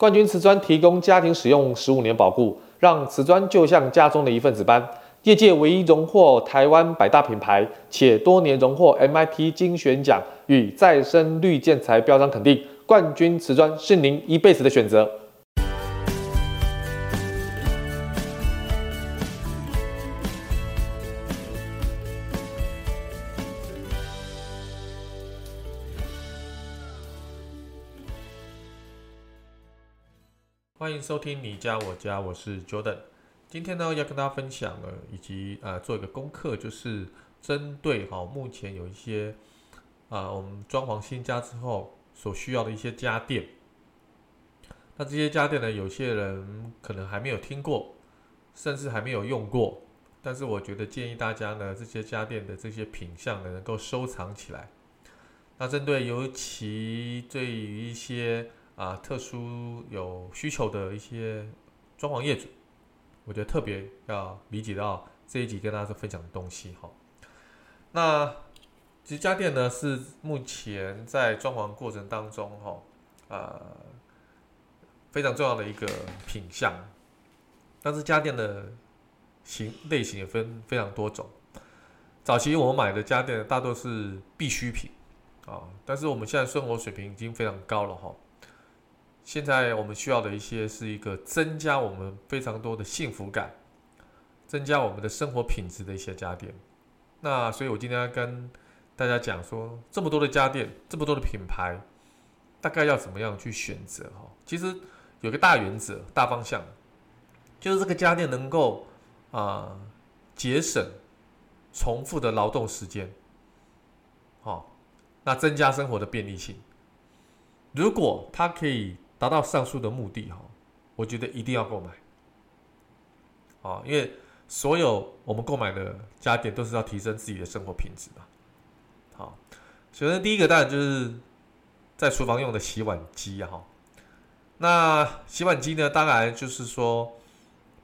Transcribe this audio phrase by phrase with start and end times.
[0.00, 4.82] 冠军瓷砖提供家庭使用十五年保固，让瓷砖就像家中的一份子般。
[5.24, 15.06] 业界唯一荣获台湾百大品牌，且多年荣获 MIT 精选奖与再生绿建材标章肯定，冠军瓷砖是您一辈子的选择。
[30.90, 32.96] 欢迎收听你家我家，我是 Jordan。
[33.46, 37.06] 今天呢，要跟大家分享了，以及呃做一个功课，就是
[37.40, 39.36] 针对哈目前有一些
[40.08, 43.46] 啊我们装潢新家之后所需要的一些家电。
[44.96, 47.94] 那这些家电呢，有些人可能还没有听过，
[48.56, 49.80] 甚至还没有用过。
[50.20, 54.68] 但是我觉得建议大家呢，这些家电的这些品相呢，能够收藏起来。
[55.56, 61.46] 那针对尤其对于一些啊特殊有需求的一些
[61.98, 62.48] 装潢业主。
[63.26, 66.90] 我觉得特别要理解到这一集跟大家分享的东西哈。
[67.92, 68.34] 那
[69.04, 72.82] 其实家电呢是目前在装潢过程当中哈
[73.28, 73.60] 呃
[75.10, 75.86] 非常重要的一个
[76.26, 76.72] 品项，
[77.82, 78.72] 但是家电的
[79.44, 81.28] 型类型也分非常多种。
[82.24, 84.90] 早期我们买的家电大多是必需品
[85.46, 88.14] 啊，但是我们现在生活水平已经非常高了哈。
[89.24, 93.54] 现在我们需要的一些是一个增加我们非常多的幸福感，
[94.46, 96.54] 增加我们的生活品质的一些家电。
[97.20, 98.50] 那所以我今天要跟
[98.96, 101.78] 大家讲说，这么多的家电，这么多的品牌，
[102.60, 104.30] 大概要怎么样去选择哈？
[104.44, 104.74] 其实
[105.20, 106.62] 有个大原则、大方向，
[107.60, 108.86] 就是这个家电能够
[109.30, 109.78] 啊
[110.34, 110.84] 节省
[111.72, 113.12] 重复的劳动时间，
[114.42, 114.74] 好，
[115.22, 116.58] 那增加生活的便利性。
[117.72, 120.40] 如果它可以达到上述的目的哈，
[120.96, 121.90] 我觉得一定要购买，
[123.60, 124.14] 啊，因为
[124.48, 128.24] 所有我们购买的家电都是要提升自己的生活品质嘛。
[129.14, 129.36] 好，
[129.92, 131.12] 首先第一个当然就是
[131.98, 133.62] 在厨房用的洗碗机哈。
[134.56, 137.12] 那洗碗机呢，当然就是说，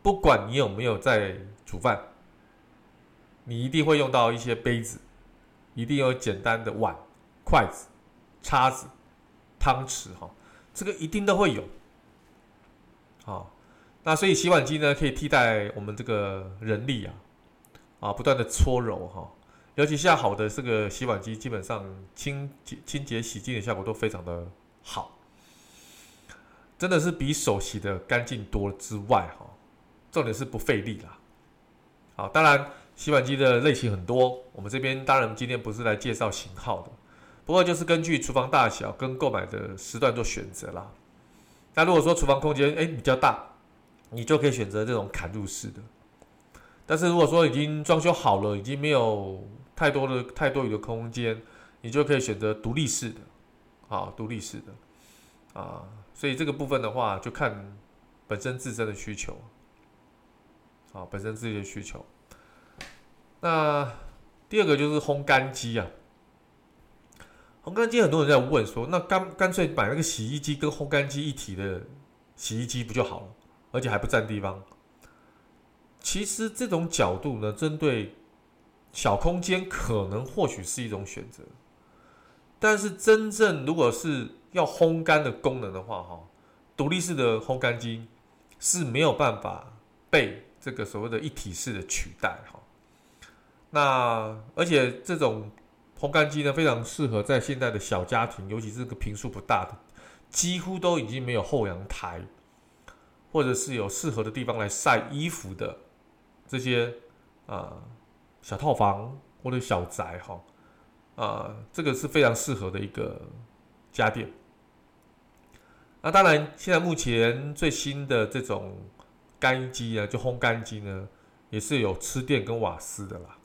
[0.03, 2.01] 不管你有没有在煮饭，
[3.45, 5.01] 你一定会用到一些杯子，
[5.75, 6.97] 一定有简单的碗、
[7.45, 7.89] 筷子、
[8.41, 8.87] 叉子、
[9.59, 10.31] 汤匙哈。
[10.77, 11.65] 这个一定都会有，
[13.25, 13.51] 好，
[14.03, 17.15] 那所以洗碗机呢，可以替代我们这个人力啊，
[18.01, 19.33] 啊，不断的搓揉哈，
[19.77, 21.83] 尤其现在好的这个洗碗机，基本上
[22.15, 24.47] 清洁、清洁、洗净的效果都非常的
[24.83, 25.17] 好，
[26.77, 29.47] 真的是比手洗的干净多之外哈，
[30.13, 31.19] 重点是不费力啦。
[32.17, 36.93] 好，当然洗碗机的类型很多，我们这边当然今天不是来介绍型号的。
[37.47, 40.91] 不过就是根据厨房大小跟购买的时段做选择啦。
[41.75, 43.51] 那如果说厨房空间诶比较大，
[44.11, 45.81] 你就可以选择这种嵌入式的。
[46.85, 49.47] 但是如果说已经装修好了，已经没有
[49.77, 51.41] 太多的太多余的空间，
[51.83, 53.21] 你就可以选择独立式的，
[53.89, 57.77] 啊，独立式的，啊，所以这个部分的话就看
[58.27, 59.37] 本身自身的需求，
[60.93, 62.05] 啊，本身自己的需求。
[63.41, 63.93] 那
[64.49, 65.87] 第二个就是烘干机啊。
[67.67, 71.83] 烘干机很多人在问说，那干干脆买那个洗衣机跟烘干机一体的
[72.37, 73.27] 洗衣机不就好了？
[73.73, 74.63] 而且还不占地方。
[75.99, 78.15] 其实这种角度呢，针对
[78.93, 81.43] 小空间可能或许是一种选择，
[82.61, 86.21] 但是真正如果是要烘干的功能的话，哈，
[86.77, 88.07] 独立式的烘干机
[88.61, 89.73] 是没有办法
[90.09, 92.61] 被这个所谓的一体式的取代，哈。
[93.71, 95.51] 那而且这种。
[95.99, 99.75] 烘干机呢，非常适合在现在的小家庭，尤其是个坪数不大的，
[100.29, 102.21] 几乎都已经没有后阳台，
[103.33, 105.79] 或者是有适合的地方来晒衣服的
[106.47, 106.89] 这些
[107.47, 107.83] 啊、呃、
[108.43, 110.35] 小套房或者小宅哈
[111.15, 113.21] 啊、呃，这个是非常适合的一个
[113.91, 114.31] 家电。
[116.03, 118.77] 那当然，现在目前最新的这种
[119.41, 121.09] 干衣机啊，就烘干机呢，
[121.49, 123.39] 也是有吃电跟瓦斯的啦。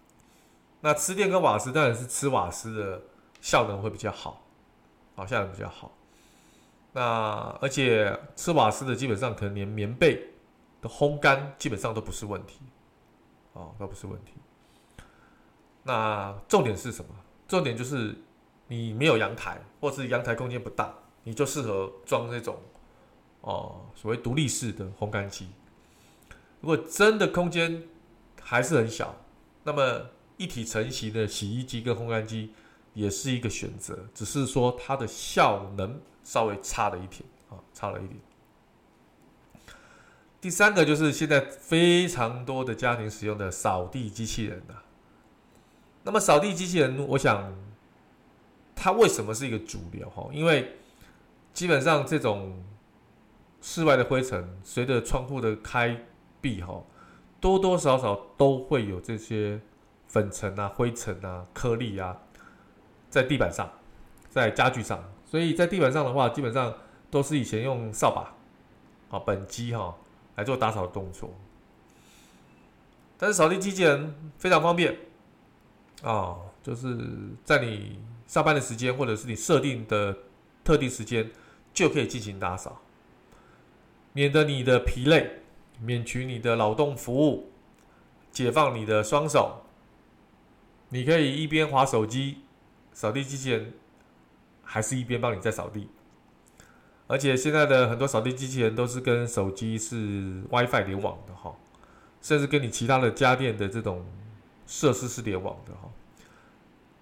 [0.82, 3.02] 那吃电跟瓦斯当然是吃瓦斯的
[3.40, 4.46] 效能会比较好，
[5.16, 5.92] 好效能比较好。
[6.94, 10.30] 那而且吃瓦斯的基本上可能连棉被
[10.82, 12.60] 的烘干基本上都不是问题，
[13.54, 14.34] 哦，都不是问题。
[15.84, 17.16] 那重点是什么？
[17.48, 18.16] 重点就是
[18.68, 20.94] 你没有阳台，或是阳台空间不大，
[21.24, 22.58] 你就适合装那种
[23.42, 25.48] 哦所谓独立式的烘干机。
[26.60, 27.84] 如果真的空间
[28.42, 29.16] 还是很小，
[29.64, 30.02] 那么
[30.42, 32.52] 一体成型的洗衣机跟烘干机
[32.96, 37.22] 也是一个选择，只是说它的效能稍微差了一点
[37.52, 38.20] 啊，差了一点。
[40.42, 44.74] 第三个就是现在非常多的家庭使用的扫地机器人呐。
[46.04, 47.54] 那么扫地机器人，我想
[48.76, 50.28] 它为什么是一个主流哈？
[50.34, 50.78] 因为
[51.54, 52.64] 基本上这种
[53.62, 56.04] 室外的灰尘，随着窗户的开
[56.42, 56.84] 闭哈，
[57.40, 59.62] 多多少少都会有这些
[60.12, 62.18] 粉尘啊、灰尘啊、颗粒啊，
[63.10, 63.72] 在地板上，
[64.30, 65.02] 在家具上。
[65.26, 66.74] 所以在地板上的话，基本上
[67.10, 69.96] 都是以前用扫把啊、本机哈
[70.36, 71.34] 来做打扫的动作。
[73.18, 74.98] 但是扫地机器人非常方便。
[76.04, 76.98] 啊，就是
[77.46, 77.98] 在你
[78.28, 80.18] 上班的时间，或者是你设定的
[80.62, 81.32] 特定时间，
[81.74, 82.82] 就可以进行打扫，
[84.12, 85.40] 免得你的疲累，
[85.80, 87.52] 免去你的劳动服务，
[88.32, 89.64] 解放你的双手。
[90.92, 92.44] 你可以一边滑手机，
[92.94, 93.74] 扫地机器人
[94.64, 95.90] 还是一边帮你在扫地。
[97.08, 101.54] 而且现在的很多扫地机器人都是跟手机是 WiFi 联网的哈，
[102.22, 104.06] 甚至跟你其他的家电的这种。
[104.68, 105.90] 设施是联网的哈，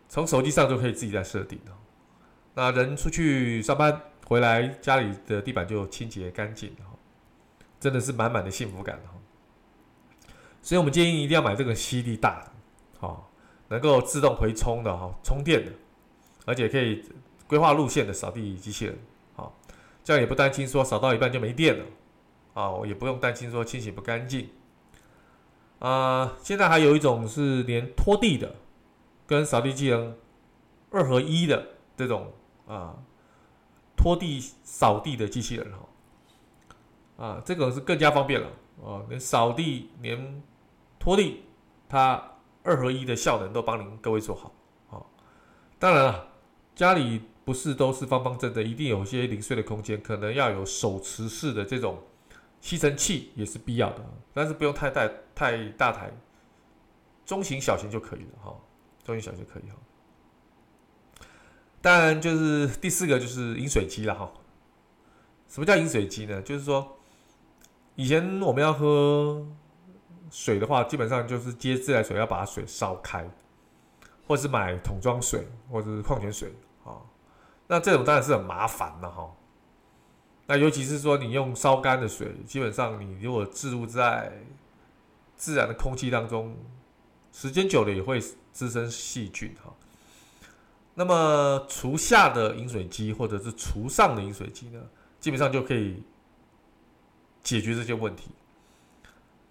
[0.08, 1.72] 从手机上就可以自己在设定的。
[2.56, 6.98] 那人出去上班回来，家里的地板就清洁干净哈，
[7.80, 9.14] 真的是满满的幸福感哈。
[10.64, 12.52] 所以我们建议一定要买这个吸力大的，
[12.98, 13.29] 好，
[13.70, 15.72] 能够自动回充的哈，充电的，
[16.46, 17.04] 而且可以
[17.48, 18.98] 规划路线的扫地机器人，
[19.36, 19.58] 好，
[20.04, 21.86] 这样也不担心说扫到一半就没电了，
[22.54, 24.50] 啊，也不用担心说清洗不干净。
[25.80, 28.54] 啊、现在还有一种是连拖地的，
[29.26, 30.18] 跟扫地机器人
[30.92, 32.34] 二合一的这种
[32.68, 32.96] 啊，
[33.96, 38.48] 拖地扫地的机器人哈，啊，这个是更加方便了
[38.84, 40.44] 啊，连扫地连
[41.00, 41.44] 拖地，
[41.88, 42.22] 它
[42.64, 44.54] 二合一的效能都帮您各位做好
[44.90, 45.02] 啊。
[45.78, 46.28] 当然了，
[46.76, 52.02] 家里不是都是方方正正，一定有些零碎的空间，可能要有手持式的这种。
[52.62, 56.12] 吸尘器也是必要的，但是不用太大太大台，
[57.26, 58.54] 中型小型就可以了哈，
[59.02, 59.78] 中型小型就可以哈。
[61.80, 64.30] 当然，就是第四个就是饮水机了哈。
[65.48, 66.42] 什么叫饮水机呢？
[66.42, 66.98] 就是说，
[67.96, 69.48] 以前我们要喝
[70.32, 73.30] 水的话，基本上就是接自来水要把水烧开，
[74.28, 76.54] 或是买桶装水，或者是矿泉水
[76.84, 76.98] 啊。
[77.68, 79.32] 那这种当然是很麻烦了哈。
[80.48, 84.32] 那尤其是说你用烧干的水，基本上你如果置入在
[85.36, 86.58] 自然的空气当中，
[87.32, 88.20] 时间久了也会
[88.52, 89.72] 滋生细菌哈。
[90.96, 94.82] 那么厨下的饮水机或者是厨上的饮水机呢，
[95.20, 96.04] 基本上就可以
[97.42, 98.32] 解决这些问题，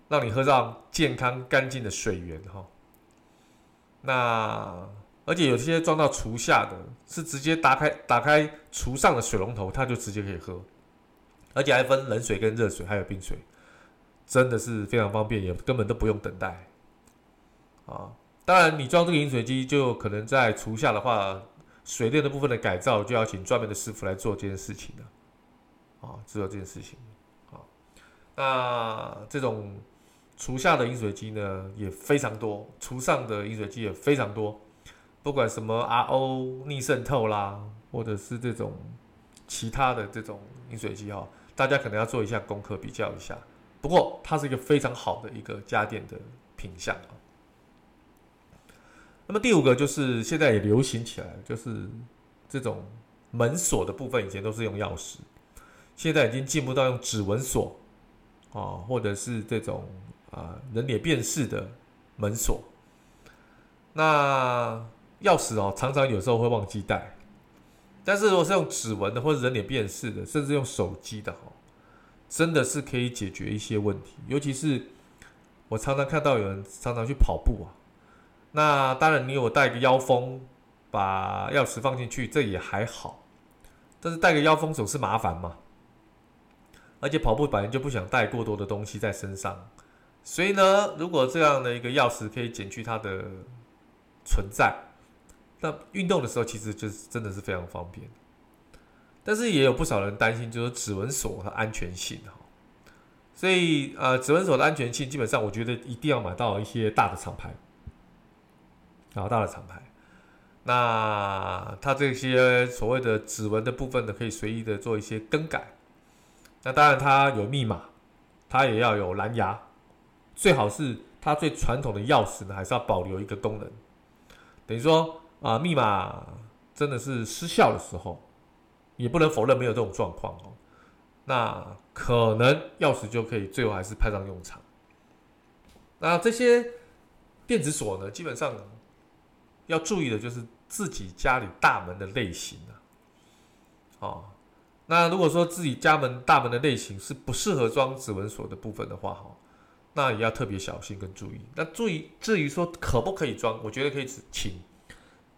[0.08, 2.66] 让你喝上健康干净的水源哈。
[4.00, 4.88] 那
[5.25, 6.76] 而且有些装到厨下的，
[7.06, 10.60] 是直接打开打开厨上的水龙头，它就直接可以喝。
[11.55, 13.37] 而且还分冷水跟热水，还有冰水，
[14.26, 16.66] 真的是非常方便，也根本都不用等待。
[17.87, 18.12] 啊，
[18.44, 21.43] 当然你装这个饮水机，就可能在厨下的话，
[21.84, 26.08] 水电的部分的改造就要请专门的师傅来做这件事情了。
[26.08, 26.99] 啊，做这件事情。
[27.50, 27.58] 啊，
[28.37, 29.81] 那这种
[30.38, 34.58] 厨下的饮水机呢，也非常多，厨上的饮水机也非常多，
[35.20, 38.73] 不管什么 RO 逆渗透啦，或者是这种
[39.49, 40.40] 其他的这种
[40.70, 41.29] 饮水机哈。
[41.56, 43.37] 大家可能要做一下功课，比较一下。
[43.81, 46.17] 不过，它是一个非常好的一个家电的
[46.55, 47.10] 品项啊。
[49.27, 51.91] 那么第五个就是现在也流行起来，就是
[52.48, 52.84] 这种
[53.32, 55.17] 门锁的部分，以前都是用钥匙，
[55.96, 57.77] 现在已经进步到用指纹锁
[58.53, 59.84] 啊，或者是这种
[60.31, 61.70] 啊人脸辨识的
[62.17, 62.63] 门锁。
[63.93, 64.85] 那
[65.23, 67.17] 钥匙哦，常常有时候会忘记带。
[68.05, 71.53] 但是如果是用指纹的或者人脸辨识的，甚至用手机的哦，
[72.29, 74.17] 真的是可以解决一些问题。
[74.27, 74.87] 尤其是
[75.69, 77.75] 我常常看到有人常常去跑步啊，
[78.53, 80.41] 那当然你有带个腰封，
[80.91, 83.25] 把钥匙放进去，这也还好。
[84.01, 85.58] 但是带个腰封总是麻烦嘛，
[87.01, 89.69] 而且跑步本来就不想带过多的东西在身上，
[90.22, 93.25] 所以呢，如果这样的一个钥匙可以减去它的
[94.25, 94.75] 存在。
[95.60, 98.08] 那运动的时候，其实就是真的是非常方便，
[99.25, 102.32] 但是也有不少人担心，就是指纹锁和安全性哈。
[103.34, 107.55] 所以呃，指纹锁的安全性，基本上我觉得一定要买到一些大的厂牌，
[109.15, 109.82] 然后大的厂牌。
[110.63, 115.72] 那它这些所谓的指纹的部分呢，可以随意的做一些更改。
[116.63, 117.82] 那当然它有密码，
[118.48, 119.60] 它也要有蓝牙，
[120.38, 123.68] 最好是它最传统的钥匙呢，还是要保留一个功能，
[124.66, 125.20] 等于说。
[125.40, 126.26] 啊，密码
[126.74, 128.20] 真的是失效的时候，
[128.96, 130.52] 也不能否认没有这种状况哦。
[131.26, 131.64] 那
[131.94, 134.60] 可能钥匙就可以最后还是派上用场。
[136.00, 136.68] 那这些
[137.46, 138.52] 电子锁呢，基本上
[139.68, 142.74] 要注意的就是自己家里大门的类型啊。
[144.00, 144.24] 哦，
[144.86, 149.36] 那如果说自己家门大门的类型是不适合装指纹锁的部分的话，哈，
[149.98, 151.40] 那也要特别小心跟注意。
[151.56, 154.62] 那注意至于说可不可以装，我觉得可以请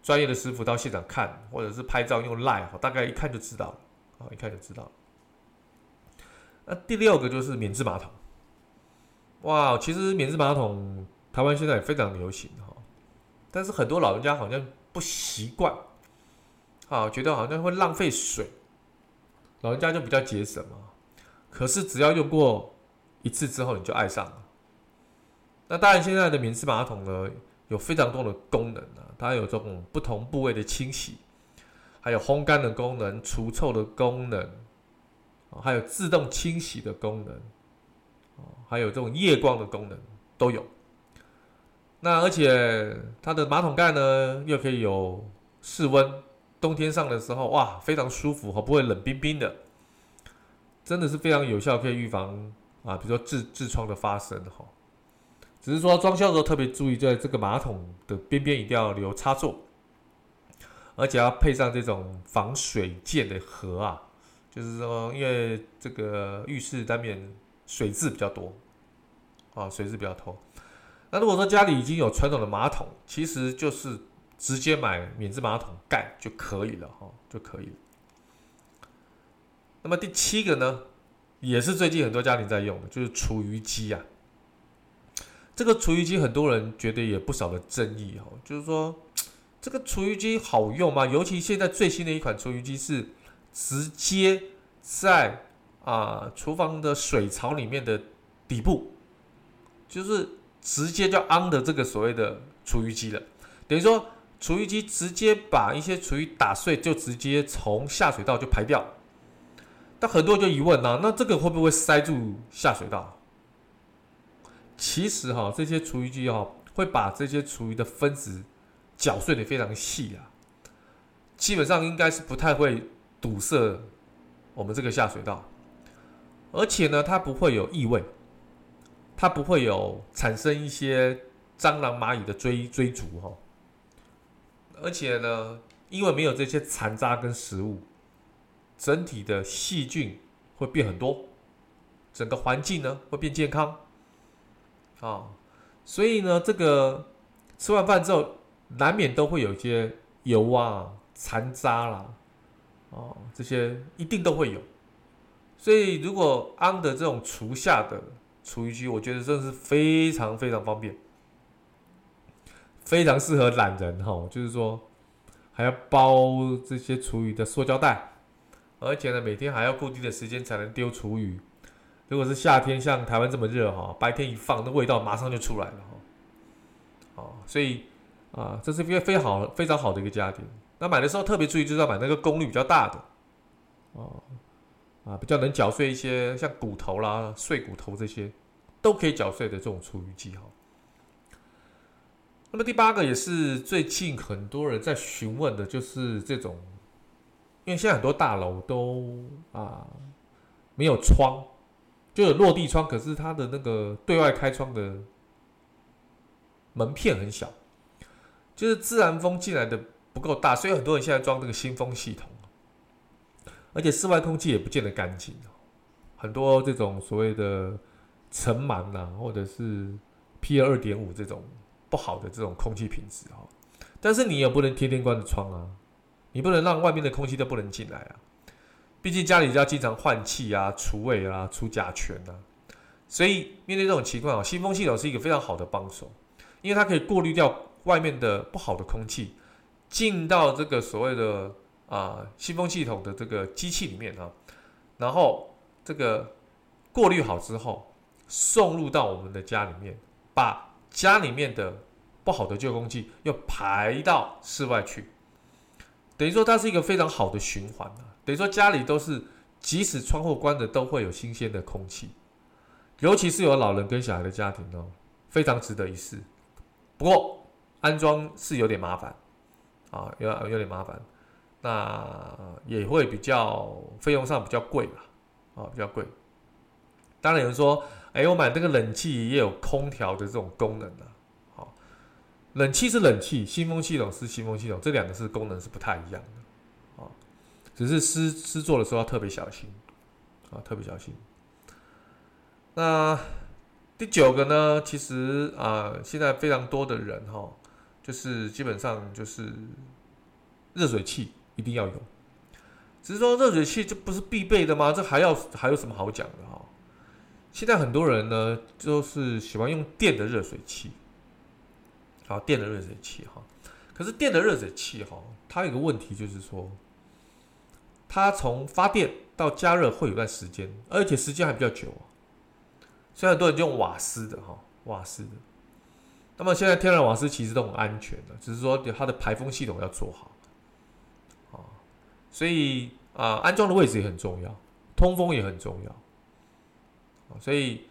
[0.02, 3.78] 专业的师傅到现场看，或者是拍照用 Line，大概一看就知道了，
[4.18, 4.92] 啊，一看就知道。
[6.66, 8.10] 那第六个就是免治马桶，
[9.42, 12.76] 哇，其实免治马桶台湾现在也非常流行哈，
[13.50, 14.62] 但是很多老人家好像
[14.92, 15.74] 不习惯，
[16.90, 18.50] 啊，觉得好像会浪费水，
[19.62, 20.76] 老人家就比较节省嘛。
[21.48, 22.74] 可是只要用过
[23.22, 24.36] 一次之后，你就爱上了。
[25.70, 27.30] 那当然，现在的免治马桶呢，
[27.68, 31.18] 有非常多的功能啊，它有这种不同部位的清洗，
[32.00, 34.50] 还有烘干的功能、除臭的功能。
[35.62, 37.40] 还有自动清洗的功能，
[38.68, 39.98] 还有这种夜光的功能
[40.38, 40.64] 都有。
[41.98, 45.28] 那而且它的马桶盖呢，又可以有
[45.60, 46.22] 室温，
[46.60, 49.56] 冬天上的时候哇，非常舒服，不会冷冰冰的，
[50.84, 52.52] 真的是非常有效，可以预防
[52.84, 54.64] 啊，比如说痔痔疮的发生哈。
[55.60, 59.60] 只是说装修的时候特别注意，在这个马桶的边边一定要留插座，
[60.96, 64.02] 而且要配上这种防水键的盒啊。
[64.50, 67.32] 就是说，因为这个浴室单面
[67.66, 68.52] 水渍比较多，
[69.54, 70.36] 啊，水渍比较多。
[71.10, 73.98] 那如果说家里已经有传统的马桶，其实就是
[74.38, 77.72] 直接买免治马桶盖就可以了，哈，就可以了。
[79.82, 80.84] 那么第七个呢，
[81.38, 84.00] 也是最近很多家庭在用的，就是厨余机啊。
[85.60, 88.98] 这个厨余机很多人觉得也不少的争议，哈，就是说
[89.60, 91.04] 这个厨余机好用吗？
[91.04, 93.06] 尤其现在最新的一款厨余机是。
[93.52, 94.40] 直接
[94.80, 95.42] 在
[95.84, 98.00] 啊厨房的水槽里面的
[98.46, 98.92] 底部，
[99.88, 100.28] 就是
[100.62, 103.20] 直接就 under 这个所谓的厨余机了。
[103.66, 104.06] 等于说
[104.38, 108.86] 厨余机直接把一些厨余打碎，就直接从下水道就排掉。
[109.98, 113.19] 但很多人就疑问啊，那这个会不会塞住下水道？
[114.80, 118.42] 其实哈，这些厨余机哈会把这些厨余的分子
[118.96, 120.32] 搅碎的非常细啊，
[121.36, 122.82] 基本上应该是不太会。
[123.22, 123.78] 堵塞
[124.54, 125.44] 我们这个下水道，
[126.52, 128.02] 而且呢，它不会有异味，
[129.14, 131.20] 它不会有产生一些
[131.58, 133.36] 蟑螂、蚂蚁的追追逐哈。
[134.82, 135.60] 而且呢，
[135.90, 137.82] 因为没有这些残渣跟食物，
[138.78, 140.18] 整体的细菌
[140.56, 141.26] 会变很多，
[142.14, 143.80] 整个环境呢会变健康
[145.00, 145.26] 啊。
[145.84, 147.12] 所以呢，这个
[147.58, 148.36] 吃完饭之后，
[148.78, 152.14] 难免都会有一些油啊、残渣啦。
[152.90, 154.60] 哦，这些一定都会有，
[155.56, 158.02] 所以如果安的这种厨下的
[158.42, 160.96] 厨余机，我觉得真的是非常非常方便，
[162.84, 164.26] 非常适合懒人哈。
[164.28, 164.80] 就是说，
[165.52, 168.14] 还要包这些厨余的塑胶袋，
[168.80, 171.40] 而且呢，每天还要固定的时间才能丢厨余。
[172.10, 177.22] 如果是夏天，像台湾这么热哈，白天一放，那味道马上就出来了哈。
[177.22, 177.84] 哦，所以
[178.32, 180.44] 啊，这是非非好非常好的一个家电。
[180.80, 183.00] 那买的时候特别注意，就是要买那个功率比较大的，
[183.92, 184.20] 哦，
[185.04, 188.32] 啊，比较能搅碎一些像骨头啦、碎骨头这些
[188.82, 190.42] 都可以搅碎的这种除鱼机哈。
[192.50, 196.56] 那么第八个也是最近很多人在询问的，就是这种，
[197.64, 199.86] 因为现在很多大楼都啊
[200.74, 201.44] 没有窗，
[202.14, 204.96] 就有落地窗，可是它的那个对外开窗的
[206.72, 207.52] 门片很小，
[208.54, 209.80] 就是自然风进来的。
[210.12, 212.28] 不够大，所以很多人现在装这个新风系统，
[213.72, 215.36] 而且室外空气也不见得干净，
[216.16, 217.78] 很多这种所谓的
[218.28, 219.94] 尘螨呐，或者是
[220.40, 221.44] P 二点五这种
[221.88, 223.46] 不好的这种空气品质哈。
[224.00, 225.70] 但是你也不能天天关着窗啊，
[226.32, 228.16] 你不能让外面的空气都不能进来啊。
[229.02, 232.34] 毕竟家里要经常换气啊、除味啊、除甲醛啊。
[233.08, 236.12] 所以面对这种情况啊，新风系统是一个非常好的帮手，
[236.62, 237.54] 因为它可以过滤掉
[237.84, 239.34] 外面的不好的空气。
[239.88, 241.52] 进到这个所谓的
[241.88, 244.30] 啊新风系统的这个机器里面啊，
[244.96, 245.52] 然后
[245.84, 246.36] 这个
[246.92, 247.92] 过滤好之后，
[248.28, 249.98] 送入到我们的家里面，
[250.32, 251.76] 把家里面的
[252.22, 255.10] 不好的旧空气又排到室外去，
[256.16, 258.09] 等于说它是一个非常好的循环啊。
[258.24, 259.22] 等于说家里都是
[259.58, 262.10] 即使窗户关着都会有新鲜的空气，
[263.00, 264.90] 尤其是有老人跟小孩的家庭哦，
[265.28, 266.18] 非常值得一试。
[266.96, 267.46] 不过
[267.80, 269.14] 安装是有点麻烦。
[269.90, 271.02] 啊，有有点麻烦，
[271.62, 272.24] 那
[272.64, 275.02] 也会比较费用上比较贵吧，
[275.56, 276.06] 啊，比较贵。
[277.20, 281.04] 当然有人说，哎，我买这个冷气也有空调的这种功能的，
[281.56, 281.74] 好，
[282.52, 286.39] 冷气是冷气，新风系统是新风系统，这两个是功能是不太一样的，
[287.80, 289.66] 只是施施作的时候要特别小心，
[290.50, 291.14] 啊，特别小心。
[292.74, 293.18] 那
[293.96, 297.50] 第九个呢，其实啊，现在非常多的人哈，
[298.02, 299.50] 就是基本上就是
[300.74, 302.02] 热水器一定要有，
[303.02, 304.92] 只是说热水器这不是必备的吗？
[304.92, 306.62] 这还要还有什么好讲的哈？
[307.50, 310.90] 现在很多人呢，就是喜欢用电的热水器，
[312.26, 313.42] 好，电的热水器哈。
[313.94, 315.16] 可是电的热水器哈，
[315.48, 316.70] 它有个问题就是说，
[318.12, 321.86] 它从发电到加热会有段时间，而且时间还比较久。
[323.14, 325.30] 虽然很多人用瓦斯的哈，瓦斯的。
[326.36, 330.32] 那么现在天然瓦斯其实都很安全的，只是说它的排风系统要做好。
[331.52, 331.62] 啊，
[332.32, 334.54] 所以啊，安装的位置也很重要，
[334.96, 337.38] 通风也很重要。
[337.38, 337.82] 所以，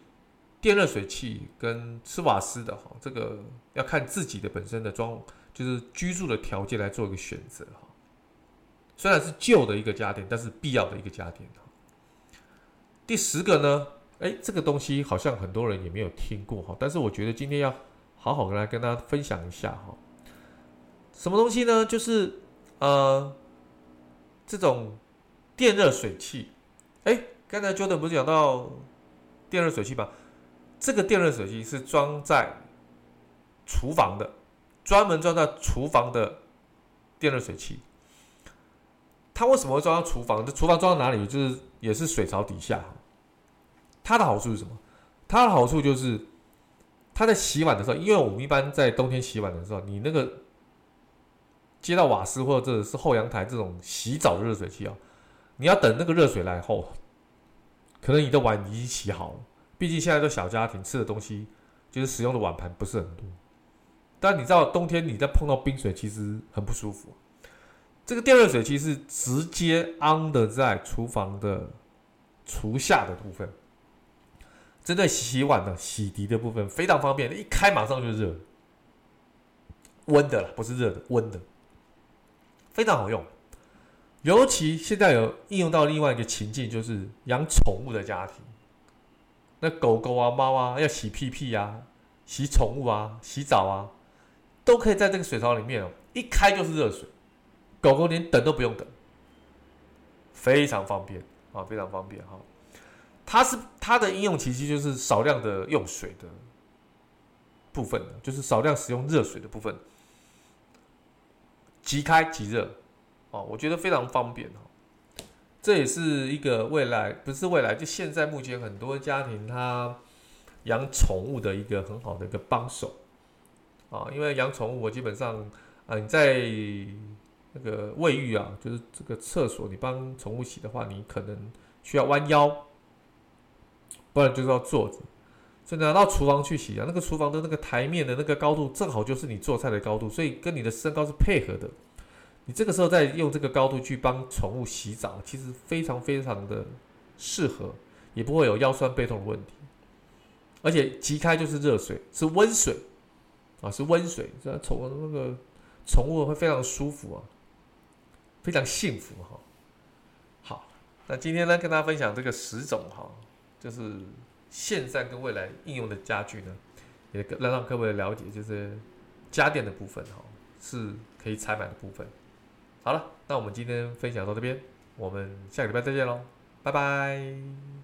[0.60, 3.42] 电热水器跟吃瓦斯的哈，这个
[3.74, 5.18] 要看自己的本身的装，
[5.54, 7.88] 就是居住的条件来做一个选择哈。
[9.00, 11.50] 虽然是旧的一个家电，但是必要的一个家电。
[13.08, 13.88] 第十个呢，
[14.20, 17.74] 哎，这个东西好像很多人也没有听过哈，但是我觉得今天要
[18.18, 19.96] 好好的来跟大家分享一下哈。
[21.14, 21.86] 什么东西呢？
[21.86, 22.42] 就是
[22.80, 23.34] 呃，
[24.46, 24.98] 这种
[25.56, 26.50] 电热水器。
[27.06, 28.70] 哎，刚才 Jordan 不是讲到？
[29.50, 30.10] 电热水器吗，
[30.78, 32.58] 这个电热水器是装在
[33.66, 34.34] 厨房的，
[34.84, 36.42] 专门装在厨房的
[37.18, 37.80] 电热水器。
[39.40, 40.46] 它为什么会装到厨房？
[40.46, 41.26] 这厨房装到哪里？
[41.26, 42.84] 就是也是水槽底下。
[44.04, 44.78] 它的好处是什么？
[45.30, 46.20] 它的好处就是，
[47.14, 50.30] 它在洗碗的时候，因为我们一般在冬天洗碗的时候，你那个
[51.80, 54.94] 接到瓦斯或者是后阳台这种洗澡的热水器啊，
[55.56, 56.92] 你要等那个热水来后。
[58.02, 59.40] 可能你的碗已经洗好了，
[59.78, 61.48] 毕竟现在都小家庭，吃的东西
[61.90, 63.26] 就是使用的碗盘不是很多。
[64.20, 67.14] 但你知道冬天你再碰到冰水，其实很不舒服。
[68.10, 71.70] 这个电热水器是直接安的在厨房的
[72.44, 73.48] 厨下的部分，
[74.84, 78.34] 针对洗碗的洗涤的部分非常方便，一开马上就热，
[80.06, 81.40] 温的了，不是热的，温的，
[82.74, 83.24] 非常好用。
[84.24, 88.38] 尤其现在有应用到另外一个情境，就是养宠物的家庭，
[89.60, 91.84] 那狗狗啊、猫啊要洗屁屁啊、
[92.26, 93.94] 洗宠物啊、洗澡啊，
[94.66, 97.08] 都可以在这个水槽里面哦，一开就是热水，
[97.82, 98.88] 狗狗连等都不用等，
[100.34, 102.40] 非常方便啊，非常方便哈。
[103.26, 106.28] 它是它的应用其实就是少量的用水的
[107.72, 109.76] 部分，就是少量使用热水的部分，
[111.82, 112.76] 即开即热。
[113.32, 115.24] 哦，我觉得非常方便哈，
[115.62, 119.96] 这也是一个未来，不是未来，就现在目前很多家庭他
[120.64, 122.98] 养宠物的一个很好的一个帮手
[123.92, 125.48] 啊，因为养宠物我基本上
[125.86, 126.40] 啊，你在
[127.54, 131.52] 那个卫浴啊，就是这个厕所，你帮宠物洗的话，你可能
[131.84, 132.66] 需要弯腰，
[134.14, 134.98] 不然就是要坐着，
[135.66, 141.70] 所以拿到厨房去洗啊，那个厨房的那个台面的那个高度正好就是你做菜的高度，所以跟你的身高是配合的。
[142.46, 146.66] 你这个时候再用这个高度去帮宠物洗澡，其实非常非常的
[147.16, 147.76] 适合，
[148.16, 149.54] 也不会有腰酸背痛的问题。
[150.62, 152.76] 而且即开就是热水，是温水
[153.62, 155.38] 啊，是温水，这宠物那个
[155.86, 157.22] 宠物会非常舒服啊，
[158.50, 159.40] 非常幸福哈。
[160.42, 160.66] 好，
[161.06, 163.08] 那今天呢，跟大家分享这个十种哈，
[163.60, 164.00] 就是
[164.50, 166.58] 现在跟未来应用的家具呢，
[167.12, 168.76] 也让让各位了解，就是
[169.30, 170.14] 家电的部分哈，
[170.60, 172.08] 是可以采买的部分。
[172.82, 174.60] 好了，那我们今天分享到这边，
[174.98, 176.22] 我们下个礼拜再见喽，
[176.64, 177.79] 拜拜。